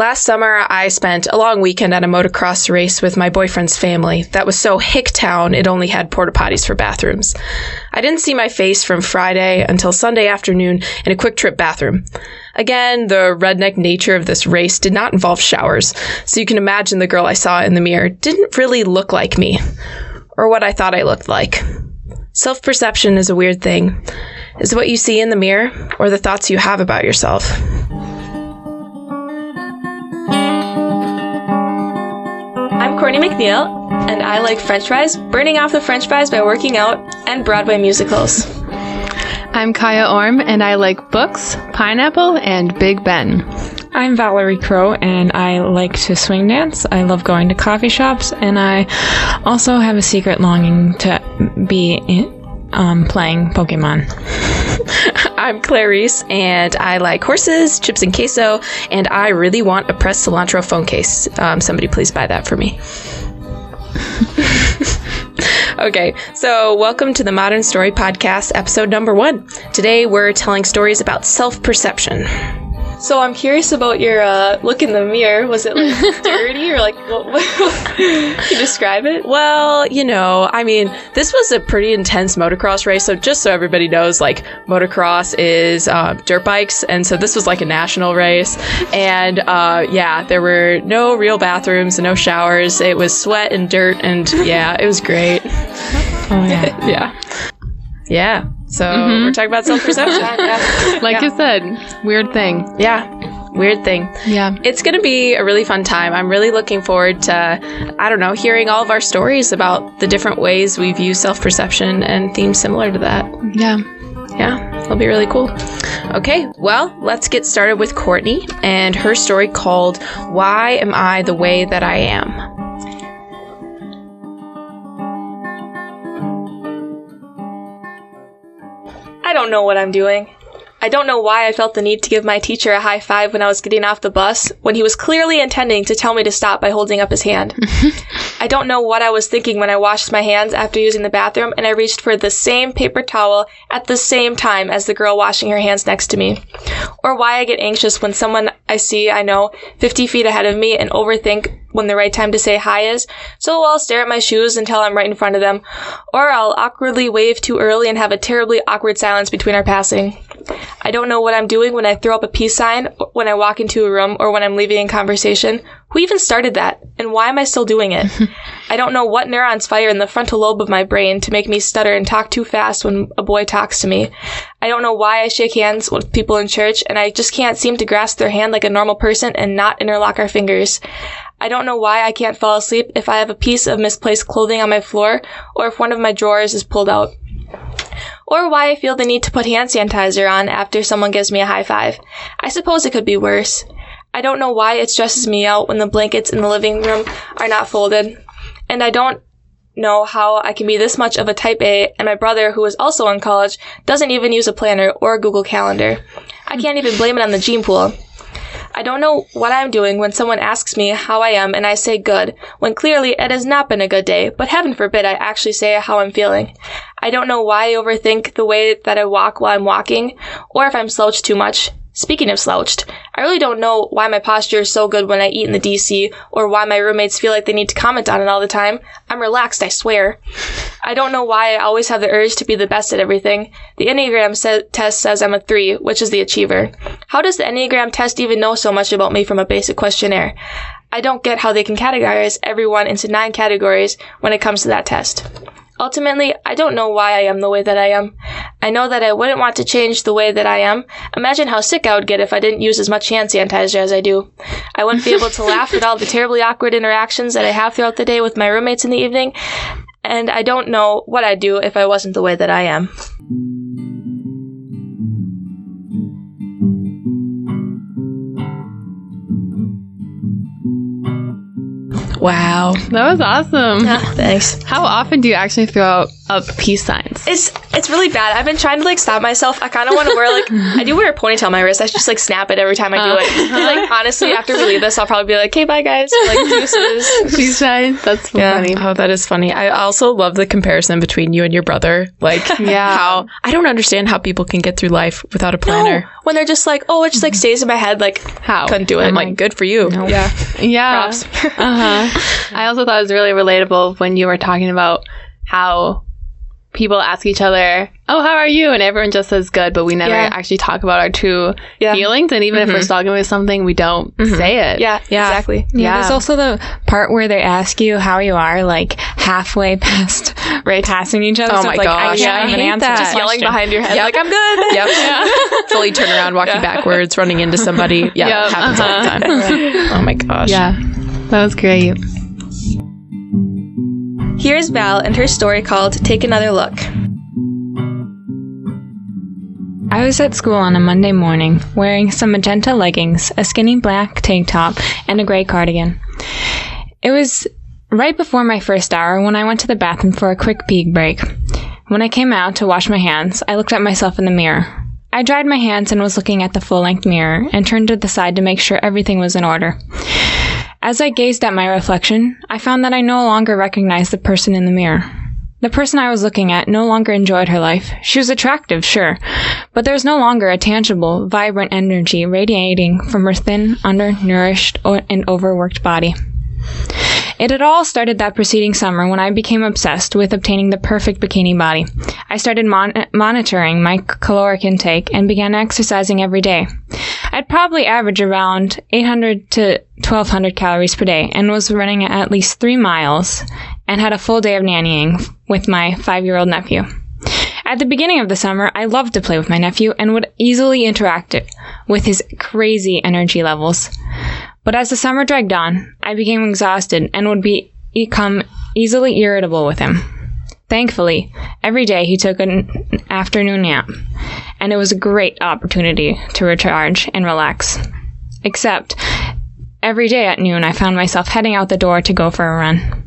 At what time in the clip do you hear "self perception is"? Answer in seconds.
22.32-23.28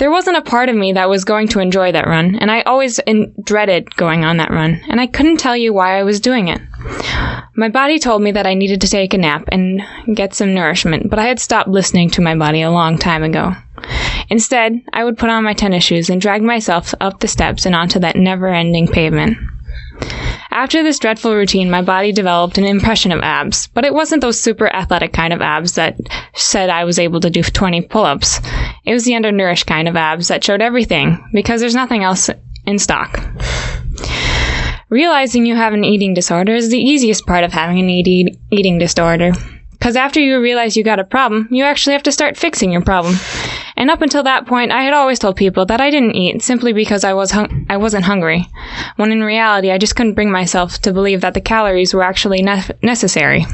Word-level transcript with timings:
There 0.00 0.10
wasn't 0.10 0.38
a 0.38 0.42
part 0.42 0.70
of 0.70 0.76
me 0.76 0.94
that 0.94 1.10
was 1.10 1.26
going 1.26 1.48
to 1.48 1.60
enjoy 1.60 1.92
that 1.92 2.06
run, 2.06 2.36
and 2.36 2.50
I 2.50 2.62
always 2.62 2.98
in- 3.00 3.34
dreaded 3.44 3.94
going 3.96 4.24
on 4.24 4.38
that 4.38 4.50
run, 4.50 4.80
and 4.88 4.98
I 4.98 5.06
couldn't 5.06 5.36
tell 5.36 5.54
you 5.54 5.74
why 5.74 5.98
I 5.98 6.04
was 6.04 6.20
doing 6.20 6.48
it. 6.48 6.58
My 7.54 7.68
body 7.68 7.98
told 7.98 8.22
me 8.22 8.32
that 8.32 8.46
I 8.46 8.54
needed 8.54 8.80
to 8.80 8.88
take 8.88 9.12
a 9.12 9.18
nap 9.18 9.44
and 9.52 9.82
get 10.14 10.32
some 10.32 10.54
nourishment, 10.54 11.10
but 11.10 11.18
I 11.18 11.26
had 11.26 11.38
stopped 11.38 11.68
listening 11.68 12.08
to 12.12 12.22
my 12.22 12.34
body 12.34 12.62
a 12.62 12.70
long 12.70 12.96
time 12.96 13.22
ago. 13.22 13.52
Instead, 14.30 14.80
I 14.90 15.04
would 15.04 15.18
put 15.18 15.28
on 15.28 15.44
my 15.44 15.52
tennis 15.52 15.84
shoes 15.84 16.08
and 16.08 16.18
drag 16.18 16.42
myself 16.42 16.94
up 16.98 17.20
the 17.20 17.28
steps 17.28 17.66
and 17.66 17.74
onto 17.74 17.98
that 17.98 18.16
never 18.16 18.48
ending 18.48 18.88
pavement. 18.88 19.36
After 20.52 20.82
this 20.82 20.98
dreadful 20.98 21.34
routine, 21.34 21.70
my 21.70 21.80
body 21.80 22.10
developed 22.10 22.58
an 22.58 22.64
impression 22.64 23.12
of 23.12 23.20
abs, 23.20 23.68
but 23.68 23.84
it 23.84 23.94
wasn't 23.94 24.20
those 24.20 24.40
super 24.40 24.66
athletic 24.66 25.12
kind 25.12 25.32
of 25.32 25.40
abs 25.40 25.74
that 25.74 25.96
said 26.34 26.70
I 26.70 26.84
was 26.84 26.98
able 26.98 27.20
to 27.20 27.30
do 27.30 27.42
20 27.42 27.82
pull 27.82 28.04
ups. 28.04 28.40
It 28.84 28.92
was 28.92 29.04
the 29.04 29.14
undernourished 29.14 29.68
kind 29.68 29.86
of 29.86 29.94
abs 29.94 30.26
that 30.28 30.42
showed 30.42 30.60
everything, 30.60 31.24
because 31.32 31.60
there's 31.60 31.74
nothing 31.76 32.02
else 32.02 32.28
in 32.66 32.80
stock. 32.80 33.20
Realizing 34.88 35.46
you 35.46 35.54
have 35.54 35.72
an 35.72 35.84
eating 35.84 36.14
disorder 36.14 36.52
is 36.52 36.68
the 36.68 36.78
easiest 36.78 37.26
part 37.26 37.44
of 37.44 37.52
having 37.52 37.78
an 37.78 37.88
eat- 37.88 38.36
eating 38.50 38.78
disorder. 38.78 39.32
Because 39.70 39.94
after 39.94 40.18
you 40.18 40.40
realize 40.40 40.76
you 40.76 40.82
got 40.82 40.98
a 40.98 41.04
problem, 41.04 41.46
you 41.52 41.62
actually 41.62 41.92
have 41.92 42.02
to 42.02 42.12
start 42.12 42.36
fixing 42.36 42.72
your 42.72 42.82
problem. 42.82 43.14
And 43.80 43.90
up 43.90 44.02
until 44.02 44.22
that 44.24 44.46
point, 44.46 44.72
I 44.72 44.82
had 44.82 44.92
always 44.92 45.18
told 45.18 45.36
people 45.36 45.64
that 45.64 45.80
I 45.80 45.88
didn't 45.88 46.14
eat 46.14 46.42
simply 46.42 46.74
because 46.74 47.02
I 47.02 47.14
was 47.14 47.30
hung- 47.30 47.64
I 47.70 47.78
wasn't 47.78 48.04
hungry, 48.04 48.46
when 48.96 49.10
in 49.10 49.24
reality 49.24 49.70
I 49.70 49.78
just 49.78 49.96
couldn't 49.96 50.12
bring 50.12 50.30
myself 50.30 50.78
to 50.82 50.92
believe 50.92 51.22
that 51.22 51.32
the 51.32 51.40
calories 51.40 51.94
were 51.94 52.02
actually 52.02 52.42
ne- 52.42 52.62
necessary. 52.82 53.46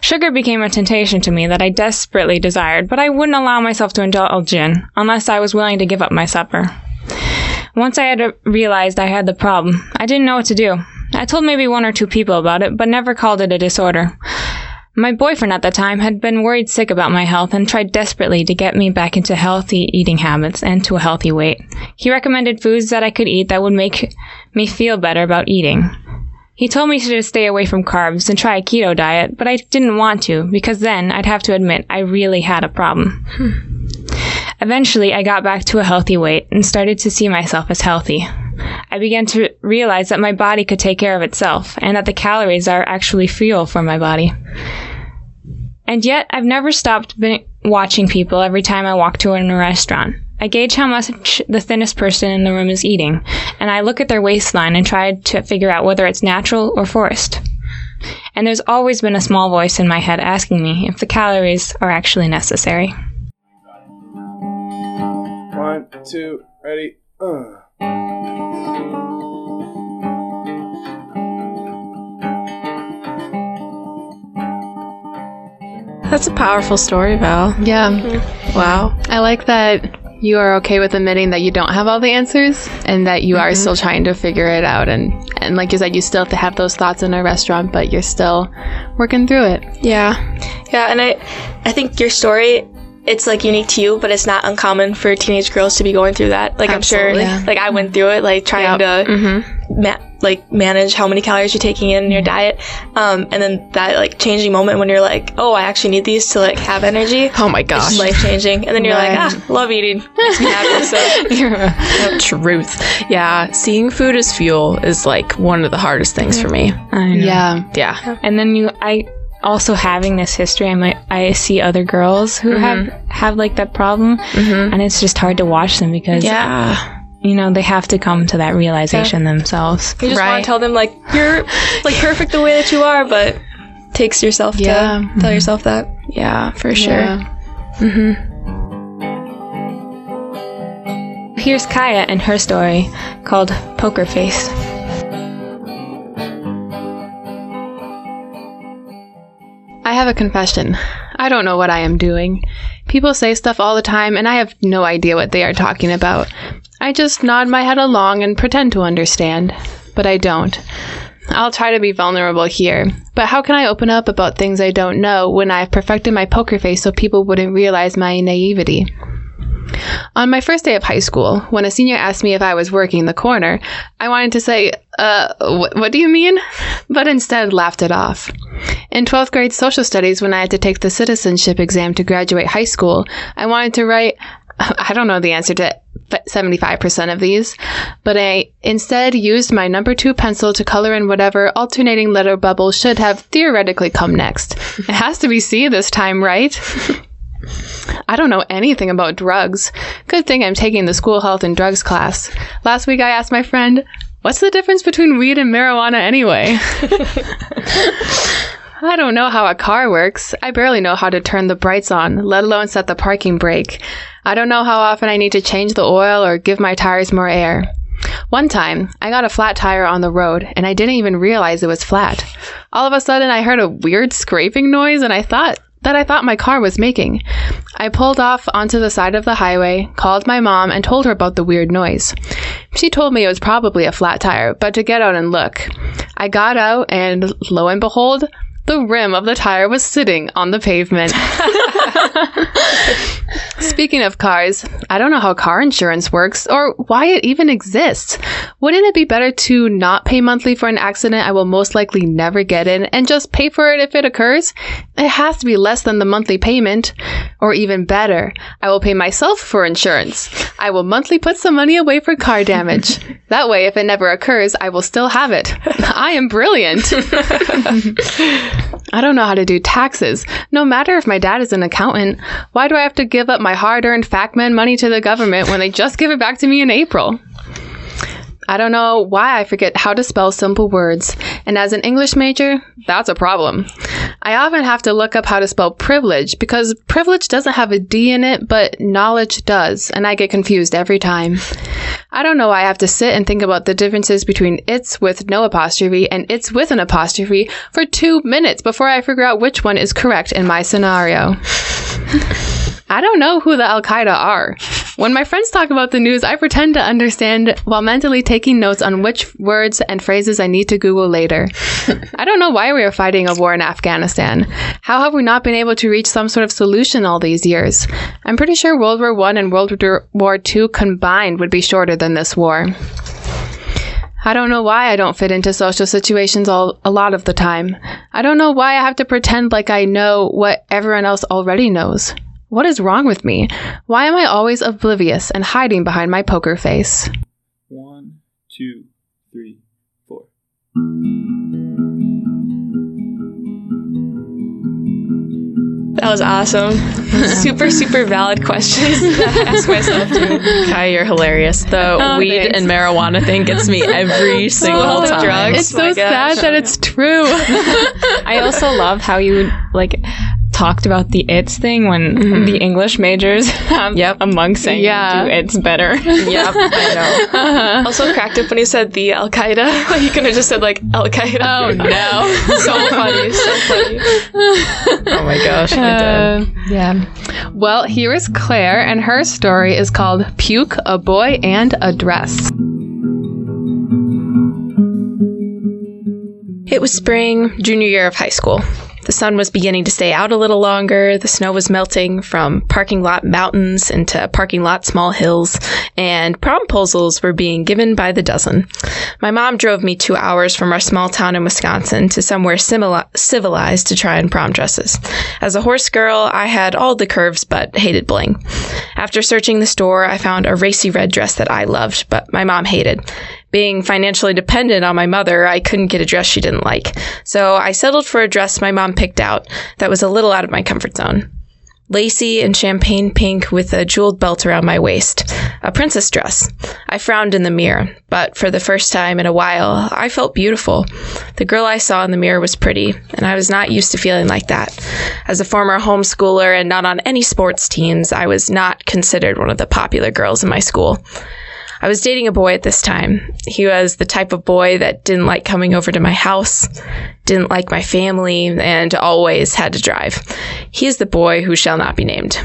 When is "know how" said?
209.14-209.46, 210.80-211.10, 214.48-214.78, 245.10-245.34, 269.16-269.34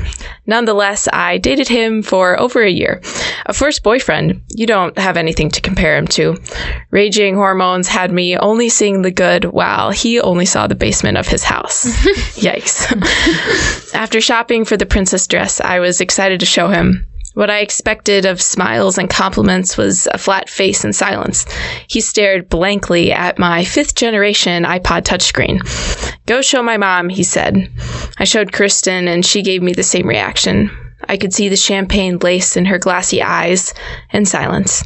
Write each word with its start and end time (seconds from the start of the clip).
Nonetheless, 0.45 1.07
I 1.13 1.37
dated 1.37 1.69
him 1.69 2.03
for 2.03 2.37
over 2.37 2.61
a 2.61 2.69
year. 2.69 3.01
A 3.45 3.53
first 3.53 3.81
boyfriend, 3.81 4.41
you 4.49 4.67
don't 4.67 4.97
have 4.97 5.15
anything 5.15 5.49
to 5.51 5.61
compare 5.61 5.95
him 5.95 6.07
to. 6.09 6.35
Raging 6.91 7.35
hormones 7.35 7.87
had 7.87 8.11
me 8.11 8.35
only 8.35 8.67
seeing 8.67 9.03
the 9.03 9.09
good 9.09 9.45
while 9.45 9.89
he 9.89 10.19
only 10.19 10.45
saw 10.45 10.67
the 10.67 10.75
basement 10.75 11.17
of 11.17 11.29
his 11.29 11.45
house. 11.45 11.85
Yikes. 12.35 13.93
After 13.95 14.19
shopping 14.19 14.65
for 14.65 14.75
the 14.75 14.85
princess 14.85 15.27
dress, 15.27 15.61
I 15.61 15.79
was 15.79 16.01
excited 16.01 16.41
to 16.41 16.45
show 16.45 16.67
him. 16.67 17.05
What 17.35 17.49
I 17.49 17.59
expected 17.59 18.25
of 18.25 18.41
smiles 18.41 18.97
and 18.97 19.09
compliments 19.09 19.77
was 19.77 20.07
a 20.11 20.17
flat 20.17 20.49
face 20.49 20.83
and 20.83 20.95
silence. 20.95 21.45
He 21.87 22.01
stared 22.01 22.49
blankly 22.49 23.11
at 23.11 23.37
my 23.37 23.63
fifth 23.63 23.95
generation 23.95 24.63
iPod 24.63 25.03
touchscreen. 25.03 25.61
Go 26.25 26.41
show 26.41 26.63
my 26.63 26.77
mom, 26.77 27.07
he 27.09 27.23
said. 27.23 27.69
I 28.17 28.23
showed 28.23 28.51
Kristen, 28.51 29.07
and 29.07 29.25
she 29.25 29.43
gave 29.43 29.61
me 29.61 29.73
the 29.73 29.83
same 29.83 30.07
reaction. 30.07 30.71
I 31.07 31.17
could 31.17 31.33
see 31.33 31.49
the 31.49 31.55
champagne 31.55 32.17
lace 32.17 32.57
in 32.57 32.65
her 32.65 32.79
glassy 32.79 33.21
eyes 33.21 33.73
and 34.11 34.27
silence. 34.27 34.83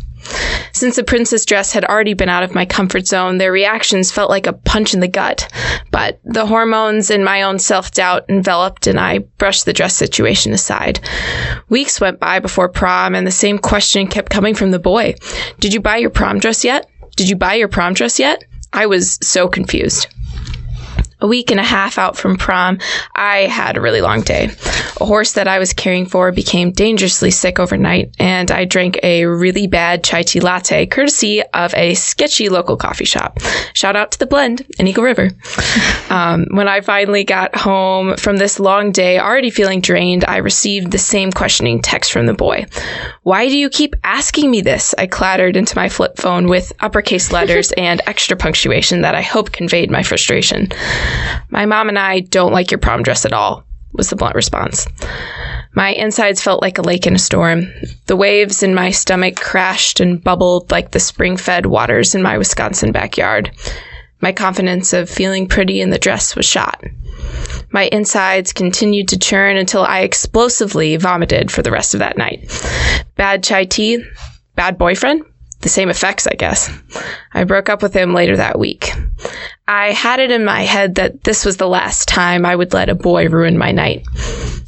Since 0.71 0.95
the 0.95 1.03
princess 1.03 1.45
dress 1.45 1.71
had 1.71 1.85
already 1.85 2.13
been 2.13 2.29
out 2.29 2.43
of 2.43 2.55
my 2.55 2.65
comfort 2.65 3.07
zone, 3.07 3.37
their 3.37 3.51
reactions 3.51 4.11
felt 4.11 4.29
like 4.29 4.47
a 4.47 4.53
punch 4.53 4.93
in 4.93 4.99
the 4.99 5.07
gut. 5.07 5.47
But 5.91 6.19
the 6.23 6.45
hormones 6.45 7.09
and 7.09 7.23
my 7.23 7.43
own 7.43 7.59
self 7.59 7.91
doubt 7.91 8.25
enveloped, 8.29 8.87
and 8.87 8.99
I 8.99 9.19
brushed 9.19 9.65
the 9.65 9.73
dress 9.73 9.95
situation 9.95 10.53
aside. 10.53 10.99
Weeks 11.69 12.01
went 12.01 12.19
by 12.19 12.39
before 12.39 12.69
prom, 12.69 13.15
and 13.15 13.27
the 13.27 13.31
same 13.31 13.59
question 13.59 14.07
kept 14.07 14.31
coming 14.31 14.55
from 14.55 14.71
the 14.71 14.79
boy 14.79 15.15
Did 15.59 15.73
you 15.73 15.79
buy 15.79 15.97
your 15.97 16.09
prom 16.09 16.39
dress 16.39 16.63
yet? 16.63 16.89
Did 17.15 17.29
you 17.29 17.35
buy 17.35 17.55
your 17.55 17.67
prom 17.67 17.93
dress 17.93 18.19
yet? 18.19 18.43
I 18.71 18.87
was 18.87 19.19
so 19.21 19.47
confused. 19.47 20.07
A 21.23 21.27
week 21.27 21.51
and 21.51 21.59
a 21.59 21.63
half 21.63 21.97
out 21.97 22.17
from 22.17 22.35
prom, 22.35 22.79
I 23.15 23.47
had 23.47 23.77
a 23.77 23.81
really 23.81 24.01
long 24.01 24.23
day. 24.23 24.51
A 24.99 25.05
horse 25.05 25.31
that 25.33 25.47
I 25.47 25.57
was 25.57 25.71
caring 25.71 26.05
for 26.05 26.33
became 26.33 26.73
dangerously 26.73 27.31
sick 27.31 27.59
overnight, 27.59 28.13
and 28.19 28.51
I 28.51 28.65
drank 28.65 28.99
a 29.03 29.23
really 29.25 29.67
bad 29.67 30.03
chai 30.03 30.23
tea 30.23 30.41
latte 30.41 30.85
courtesy 30.85 31.41
of 31.41 31.73
a 31.75 31.93
sketchy 31.93 32.49
local 32.49 32.75
coffee 32.75 33.05
shop. 33.05 33.39
Shout 33.71 33.95
out 33.95 34.11
to 34.11 34.19
the 34.19 34.27
blend 34.27 34.65
in 34.77 34.87
Eagle 34.87 35.05
River. 35.05 35.29
Um, 36.09 36.45
when 36.51 36.67
I 36.67 36.81
finally 36.81 37.23
got 37.23 37.55
home 37.55 38.17
from 38.17 38.37
this 38.37 38.59
long 38.59 38.91
day, 38.91 39.17
already 39.17 39.49
feeling 39.49 39.81
drained, 39.81 40.23
I 40.27 40.37
received 40.37 40.91
the 40.91 40.99
same 40.99 41.31
questioning 41.31 41.81
text 41.81 42.11
from 42.11 42.27
the 42.27 42.35
boy. 42.35 42.67
Why 43.23 43.47
do 43.47 43.57
you 43.57 43.67
keep 43.67 43.95
asking 44.03 44.51
me 44.51 44.61
this? 44.61 44.93
I 44.95 45.07
clattered 45.07 45.57
into 45.57 45.75
my 45.75 45.89
flip 45.89 46.17
phone 46.17 46.47
with 46.47 46.71
uppercase 46.81 47.31
letters 47.31 47.71
and 47.77 47.99
extra 48.05 48.37
punctuation 48.37 49.01
that 49.01 49.15
I 49.15 49.21
hope 49.21 49.51
conveyed 49.51 49.89
my 49.89 50.03
frustration. 50.03 50.69
My 51.49 51.65
mom 51.65 51.89
and 51.89 51.99
I 51.99 52.21
don't 52.21 52.53
like 52.53 52.71
your 52.71 52.79
prom 52.79 53.03
dress 53.03 53.25
at 53.25 53.33
all, 53.33 53.65
was 53.93 54.09
the 54.09 54.15
blunt 54.15 54.35
response. 54.35 54.87
My 55.75 55.89
insides 55.89 56.41
felt 56.41 56.61
like 56.61 56.77
a 56.77 56.83
lake 56.83 57.07
in 57.07 57.15
a 57.15 57.19
storm. 57.19 57.71
The 58.05 58.15
waves 58.15 58.61
in 58.61 58.75
my 58.75 58.91
stomach 58.91 59.35
crashed 59.37 59.99
and 59.99 60.23
bubbled 60.23 60.71
like 60.71 60.91
the 60.91 60.99
spring 60.99 61.35
fed 61.35 61.65
waters 61.65 62.13
in 62.13 62.21
my 62.21 62.37
Wisconsin 62.37 62.91
backyard. 62.91 63.51
My 64.21 64.31
confidence 64.31 64.93
of 64.93 65.09
feeling 65.09 65.47
pretty 65.47 65.81
in 65.81 65.89
the 65.89 65.97
dress 65.97 66.35
was 66.35 66.45
shot. 66.45 66.81
My 67.71 67.89
insides 67.91 68.53
continued 68.53 69.07
to 69.09 69.19
churn 69.19 69.57
until 69.57 69.83
I 69.83 70.01
explosively 70.01 70.95
vomited 70.95 71.51
for 71.51 71.61
the 71.61 71.71
rest 71.71 71.93
of 71.93 71.99
that 71.99 72.17
night. 72.17 72.49
Bad 73.15 73.43
chai 73.43 73.65
tea, 73.65 74.03
bad 74.55 74.77
boyfriend, 74.77 75.23
the 75.63 75.69
same 75.69 75.89
effects, 75.89 76.27
I 76.27 76.35
guess. 76.35 76.69
I 77.33 77.45
broke 77.45 77.69
up 77.69 77.81
with 77.81 77.93
him 77.93 78.13
later 78.13 78.37
that 78.37 78.59
week. 78.59 78.91
I 79.67 79.91
had 79.91 80.19
it 80.19 80.29
in 80.29 80.45
my 80.45 80.61
head 80.61 80.95
that 80.95 81.23
this 81.23 81.45
was 81.45 81.57
the 81.57 81.67
last 81.67 82.07
time 82.07 82.45
I 82.45 82.55
would 82.55 82.73
let 82.73 82.89
a 82.89 82.95
boy 82.95 83.29
ruin 83.29 83.57
my 83.57 83.71
night. 83.71 84.05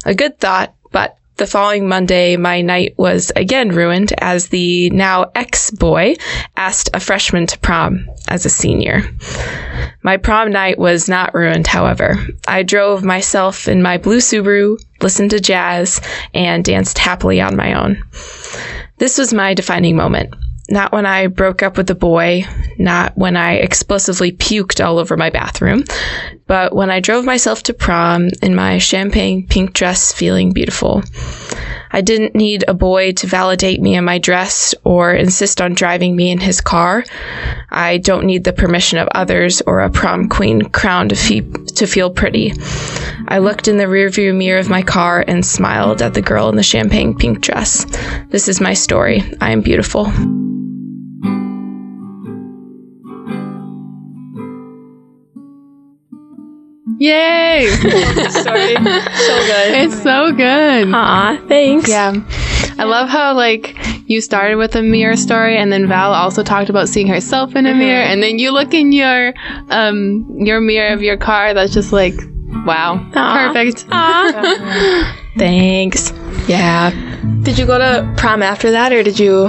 A 0.04 0.14
good 0.14 0.38
thought, 0.38 0.74
but 0.90 1.16
the 1.36 1.46
following 1.46 1.86
Monday, 1.86 2.38
my 2.38 2.62
night 2.62 2.94
was 2.96 3.30
again 3.36 3.68
ruined 3.68 4.14
as 4.18 4.48
the 4.48 4.88
now 4.88 5.30
ex 5.34 5.70
boy 5.70 6.14
asked 6.56 6.88
a 6.94 7.00
freshman 7.00 7.46
to 7.48 7.58
prom 7.58 8.08
as 8.26 8.46
a 8.46 8.50
senior. 8.50 9.02
My 10.02 10.16
prom 10.16 10.50
night 10.50 10.78
was 10.78 11.10
not 11.10 11.34
ruined, 11.34 11.66
however. 11.66 12.16
I 12.48 12.62
drove 12.62 13.04
myself 13.04 13.68
in 13.68 13.82
my 13.82 13.98
blue 13.98 14.18
Subaru, 14.18 14.78
listened 15.02 15.30
to 15.32 15.40
jazz, 15.40 16.00
and 16.32 16.64
danced 16.64 16.96
happily 16.96 17.40
on 17.40 17.54
my 17.54 17.74
own. 17.74 18.02
This 18.96 19.18
was 19.18 19.34
my 19.34 19.52
defining 19.52 19.94
moment. 19.94 20.34
Not 20.68 20.92
when 20.92 21.06
I 21.06 21.28
broke 21.28 21.62
up 21.62 21.76
with 21.76 21.86
the 21.86 21.94
boy, 21.94 22.44
not 22.76 23.16
when 23.16 23.36
I 23.36 23.54
explosively 23.54 24.32
puked 24.32 24.84
all 24.84 24.98
over 24.98 25.16
my 25.16 25.30
bathroom, 25.30 25.84
but 26.46 26.74
when 26.74 26.90
I 26.90 27.00
drove 27.00 27.24
myself 27.24 27.62
to 27.64 27.74
prom 27.74 28.28
in 28.42 28.54
my 28.54 28.78
champagne 28.78 29.46
pink 29.46 29.72
dress 29.72 30.12
feeling 30.12 30.52
beautiful. 30.52 31.04
I 31.92 32.00
didn't 32.00 32.34
need 32.34 32.64
a 32.66 32.74
boy 32.74 33.12
to 33.12 33.26
validate 33.26 33.80
me 33.80 33.94
in 33.94 34.04
my 34.04 34.18
dress 34.18 34.74
or 34.84 35.14
insist 35.14 35.60
on 35.60 35.74
driving 35.74 36.16
me 36.16 36.30
in 36.30 36.38
his 36.38 36.60
car. 36.60 37.04
I 37.70 37.98
don't 37.98 38.26
need 38.26 38.44
the 38.44 38.52
permission 38.52 38.98
of 38.98 39.08
others 39.14 39.62
or 39.62 39.80
a 39.80 39.90
prom 39.90 40.28
queen 40.28 40.62
crown 40.62 41.08
to, 41.10 41.40
to 41.42 41.86
feel 41.86 42.10
pretty. 42.10 42.52
I 43.28 43.38
looked 43.38 43.68
in 43.68 43.76
the 43.76 43.84
rearview 43.84 44.36
mirror 44.36 44.58
of 44.58 44.68
my 44.68 44.82
car 44.82 45.24
and 45.26 45.46
smiled 45.46 46.02
at 46.02 46.14
the 46.14 46.22
girl 46.22 46.48
in 46.48 46.56
the 46.56 46.62
champagne 46.62 47.16
pink 47.16 47.40
dress. 47.40 47.86
This 48.30 48.48
is 48.48 48.60
my 48.60 48.74
story. 48.74 49.22
I 49.40 49.52
am 49.52 49.60
beautiful. 49.60 50.12
Yay! 56.98 57.66
Sorry. 58.30 58.74
so 58.74 58.82
good. 58.82 59.74
it's 59.74 60.02
so 60.02 60.32
good. 60.32 60.92
Aw, 60.92 61.44
thanks. 61.48 61.88
Yeah. 61.88 62.14
I 62.78 62.84
love 62.84 63.08
how 63.08 63.34
like 63.34 63.76
you 64.06 64.20
started 64.20 64.56
with 64.56 64.74
a 64.76 64.82
mirror 64.82 65.16
story 65.16 65.56
and 65.56 65.72
then 65.72 65.88
Val 65.88 66.12
also 66.12 66.42
talked 66.42 66.68
about 66.68 66.88
seeing 66.88 67.06
herself 67.06 67.56
in 67.56 67.66
a 67.66 67.74
mirror 67.74 68.02
and 68.02 68.22
then 68.22 68.38
you 68.38 68.50
look 68.50 68.74
in 68.74 68.92
your 68.92 69.32
um 69.70 70.26
your 70.38 70.60
mirror 70.60 70.92
of 70.92 71.02
your 71.02 71.16
car 71.16 71.54
that's 71.54 71.72
just 71.72 71.92
like 71.92 72.14
wow. 72.66 72.98
Perfect. 73.12 73.86
Thanks. 75.38 76.12
Yeah. 76.48 76.90
Did 77.42 77.58
you 77.58 77.66
go 77.66 77.78
to 77.78 78.12
prom 78.16 78.42
after 78.42 78.70
that, 78.70 78.92
or 78.92 79.02
did 79.02 79.18
you? 79.18 79.48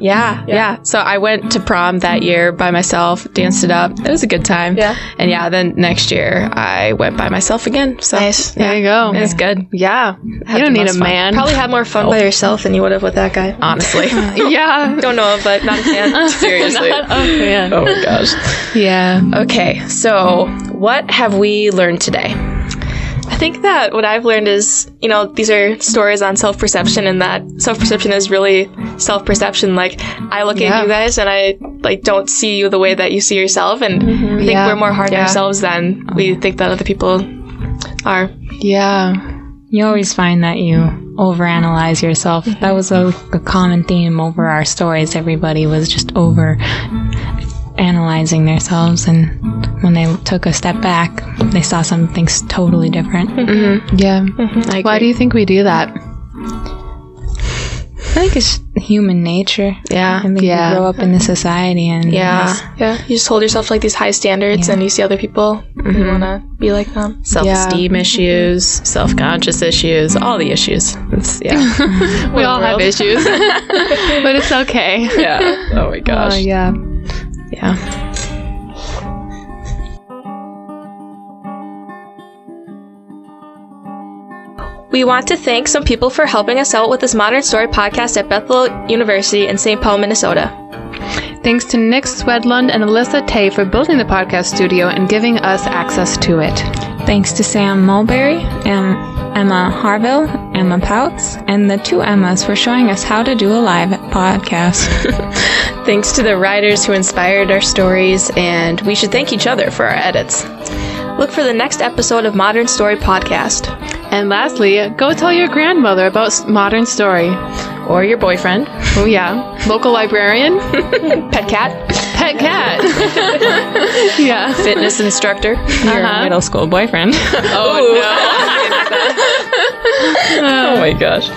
Yeah, 0.00 0.44
yeah. 0.46 0.82
So 0.82 0.98
I 0.98 1.18
went 1.18 1.52
to 1.52 1.60
prom 1.60 1.98
that 2.00 2.22
year 2.22 2.52
by 2.52 2.70
myself, 2.70 3.26
danced 3.32 3.64
it 3.64 3.70
up. 3.70 3.92
It 3.98 4.08
was 4.10 4.22
a 4.22 4.26
good 4.26 4.44
time. 4.44 4.76
Yeah. 4.76 4.96
And 5.18 5.30
yeah, 5.30 5.48
then 5.48 5.74
next 5.76 6.10
year 6.10 6.48
I 6.52 6.92
went 6.94 7.16
by 7.16 7.28
myself 7.28 7.66
again. 7.66 8.00
So 8.00 8.18
Nice. 8.18 8.52
There 8.52 8.76
you 8.76 8.82
go. 8.82 9.12
it 9.14 9.20
was 9.20 9.34
good. 9.34 9.66
Yeah. 9.72 10.16
Had 10.46 10.58
you 10.58 10.64
don't 10.64 10.72
need 10.72 10.88
a 10.88 10.92
fun. 10.92 11.00
man. 11.00 11.34
Probably 11.34 11.54
had 11.54 11.70
more 11.70 11.84
fun 11.84 12.06
by 12.06 12.22
yourself 12.22 12.62
than 12.62 12.74
you 12.74 12.82
would 12.82 12.92
have 12.92 13.02
with 13.02 13.14
that 13.14 13.32
guy. 13.32 13.56
Honestly. 13.60 14.06
yeah. 14.50 14.96
Don't 15.00 15.16
know 15.16 15.34
him, 15.36 15.40
but 15.44 15.64
not 15.64 15.78
a 15.78 15.82
fan. 15.82 16.28
Seriously. 16.38 16.90
not, 16.90 17.04
oh 17.04 17.24
man. 17.38 17.72
Oh 17.72 17.84
my 17.84 18.02
gosh. 18.04 18.32
Yeah. 18.74 19.22
Okay, 19.34 19.86
so 19.88 20.46
what 20.72 21.10
have 21.10 21.36
we 21.36 21.70
learned 21.70 22.00
today? 22.00 22.34
I 23.30 23.36
think 23.36 23.62
that 23.62 23.92
what 23.92 24.04
I've 24.04 24.24
learned 24.24 24.48
is, 24.48 24.90
you 25.00 25.08
know, 25.08 25.26
these 25.26 25.50
are 25.50 25.78
stories 25.80 26.22
on 26.22 26.36
self 26.36 26.58
perception, 26.58 27.06
and 27.06 27.20
that 27.22 27.42
self 27.60 27.78
perception 27.78 28.12
is 28.12 28.30
really 28.30 28.68
self 28.98 29.24
perception. 29.24 29.76
Like, 29.76 30.00
I 30.32 30.42
look 30.42 30.58
Yeah. 30.58 30.78
at 30.78 30.82
you 30.82 30.88
guys, 30.88 31.18
and 31.18 31.28
I 31.28 31.56
like 31.82 32.02
don't 32.02 32.28
see 32.28 32.56
you 32.58 32.68
the 32.68 32.78
way 32.78 32.94
that 32.94 33.12
you 33.12 33.20
see 33.20 33.36
yourself, 33.36 33.80
and 33.82 34.02
I 34.02 34.06
think 34.06 34.18
Mm-hmm. 34.20 34.48
Yeah. 34.48 34.66
we're 34.66 34.76
more 34.76 34.92
hard 34.92 35.10
on 35.10 35.14
Yeah. 35.14 35.22
ourselves 35.22 35.60
than 35.60 36.08
we 36.14 36.34
think 36.34 36.56
that 36.58 36.70
other 36.70 36.84
people 36.84 37.24
are. 38.04 38.30
Yeah. 38.60 39.14
You 39.70 39.84
always 39.86 40.14
find 40.14 40.42
that 40.44 40.56
you 40.58 40.78
overanalyze 41.18 42.02
yourself. 42.02 42.46
That 42.46 42.74
was 42.74 42.90
a, 42.90 43.12
a 43.34 43.38
common 43.38 43.84
theme 43.84 44.18
over 44.18 44.46
our 44.46 44.64
stories. 44.64 45.14
Everybody 45.14 45.66
was 45.66 45.88
just 45.88 46.10
over 46.16 46.56
analyzing 47.78 48.44
themselves, 48.44 49.06
and 49.06 49.28
when 49.82 49.94
they 49.94 50.12
took 50.24 50.46
a 50.46 50.52
step 50.52 50.80
back, 50.80 51.22
they 51.52 51.62
saw 51.62 51.82
something 51.82 52.26
s- 52.26 52.42
totally 52.48 52.90
different. 52.90 53.30
Mm-hmm. 53.30 53.96
Yeah. 53.96 54.20
Mm-hmm. 54.20 54.70
I 54.70 54.80
Why 54.82 54.98
do 54.98 55.06
you 55.06 55.14
think 55.14 55.32
we 55.34 55.44
do 55.44 55.62
that? 55.64 55.88
I 58.10 58.20
think 58.22 58.36
it's 58.36 58.60
human 58.76 59.22
nature. 59.22 59.76
Yeah. 59.90 60.18
I 60.18 60.22
think 60.22 60.40
Yeah. 60.42 60.70
you 60.70 60.76
grow 60.76 60.86
up 60.88 60.98
in 60.98 61.12
this 61.12 61.26
society, 61.26 61.88
and 61.88 62.10
Yeah. 62.12 62.52
Yeah, 62.76 62.94
you 63.06 63.14
just 63.16 63.28
hold 63.28 63.42
yourself 63.42 63.66
to 63.68 63.72
like 63.74 63.82
these 63.82 63.94
high 63.94 64.10
standards, 64.10 64.68
and 64.68 64.82
you 64.82 64.88
see 64.88 65.02
other 65.02 65.16
people, 65.16 65.62
and 65.84 65.96
you 65.96 66.06
want 66.06 66.22
to 66.22 66.42
be 66.58 66.72
like 66.72 66.92
them. 66.94 67.22
Self 67.24 67.46
esteem 67.46 67.94
issues, 67.94 68.64
self 68.66 69.14
conscious 69.16 69.62
issues, 69.62 70.16
all 70.16 70.36
the 70.38 70.50
issues. 70.50 70.96
It's, 71.12 71.40
yeah. 71.42 71.62
We 72.34 72.42
all 72.42 72.60
have 72.60 72.80
issues, 72.80 73.22
but 74.24 74.34
it's 74.36 74.50
okay. 74.50 75.08
yeah. 75.20 75.68
Oh 75.74 75.90
my 75.90 75.98
Oh, 75.98 76.00
gosh. 76.00 76.40
yeah. 76.40 76.72
Yeah. 77.50 77.98
We 84.90 85.04
want 85.04 85.28
to 85.28 85.36
thank 85.36 85.68
some 85.68 85.84
people 85.84 86.10
for 86.10 86.24
helping 86.24 86.58
us 86.58 86.74
out 86.74 86.88
with 86.88 87.00
this 87.00 87.14
Modern 87.14 87.42
Story 87.42 87.68
podcast 87.68 88.16
at 88.16 88.28
Bethel 88.28 88.66
University 88.88 89.46
in 89.46 89.58
St. 89.58 89.80
Paul, 89.80 89.98
Minnesota. 89.98 90.50
Thanks 91.44 91.64
to 91.66 91.76
Nick 91.76 92.04
Swedlund 92.04 92.70
and 92.72 92.82
Alyssa 92.82 93.26
Tay 93.26 93.50
for 93.50 93.64
building 93.64 93.98
the 93.98 94.04
podcast 94.04 94.46
studio 94.46 94.88
and 94.88 95.08
giving 95.08 95.38
us 95.38 95.66
access 95.66 96.16
to 96.18 96.40
it. 96.40 96.58
Thanks 97.06 97.32
to 97.34 97.44
Sam 97.44 97.86
Mulberry, 97.86 98.40
Em- 98.66 98.96
Emma 99.36 99.70
Harville, 99.70 100.28
Emma 100.56 100.80
Pouts, 100.80 101.36
and 101.46 101.70
the 101.70 101.76
two 101.78 102.00
Emmas 102.00 102.44
for 102.44 102.56
showing 102.56 102.90
us 102.90 103.02
how 103.04 103.22
to 103.22 103.34
do 103.34 103.52
a 103.52 103.60
live 103.60 103.90
podcast. 104.10 105.74
Thanks 105.88 106.12
to 106.12 106.22
the 106.22 106.36
writers 106.36 106.84
who 106.84 106.92
inspired 106.92 107.50
our 107.50 107.62
stories, 107.62 108.30
and 108.36 108.78
we 108.82 108.94
should 108.94 109.10
thank 109.10 109.32
each 109.32 109.46
other 109.46 109.70
for 109.70 109.86
our 109.86 109.94
edits. 109.96 110.44
Look 111.18 111.30
for 111.30 111.42
the 111.42 111.54
next 111.54 111.80
episode 111.80 112.26
of 112.26 112.34
Modern 112.34 112.68
Story 112.68 112.96
podcast. 112.96 113.68
And 114.12 114.28
lastly, 114.28 114.86
go 114.98 115.14
tell 115.14 115.32
your 115.32 115.48
grandmother 115.48 116.06
about 116.06 116.46
Modern 116.46 116.84
Story. 116.84 117.30
Or 117.88 118.04
your 118.04 118.18
boyfriend. 118.18 118.66
Oh, 118.98 119.06
yeah. 119.06 119.56
Local 119.66 119.90
librarian, 119.90 120.58
Pet 121.30 121.48
cat. 121.48 121.88
pet 122.14 122.38
cat. 122.38 122.82
yeah. 124.20 124.52
Fitness 124.52 125.00
instructor. 125.00 125.54
Your 125.54 126.04
Uh-huh. 126.04 126.22
middle 126.24 126.42
school 126.42 126.66
boyfriend. 126.66 127.14
Oh, 127.16 127.80
no. 130.38 130.46
oh 130.48 130.76
my 130.78 130.92
gosh. 130.92 131.30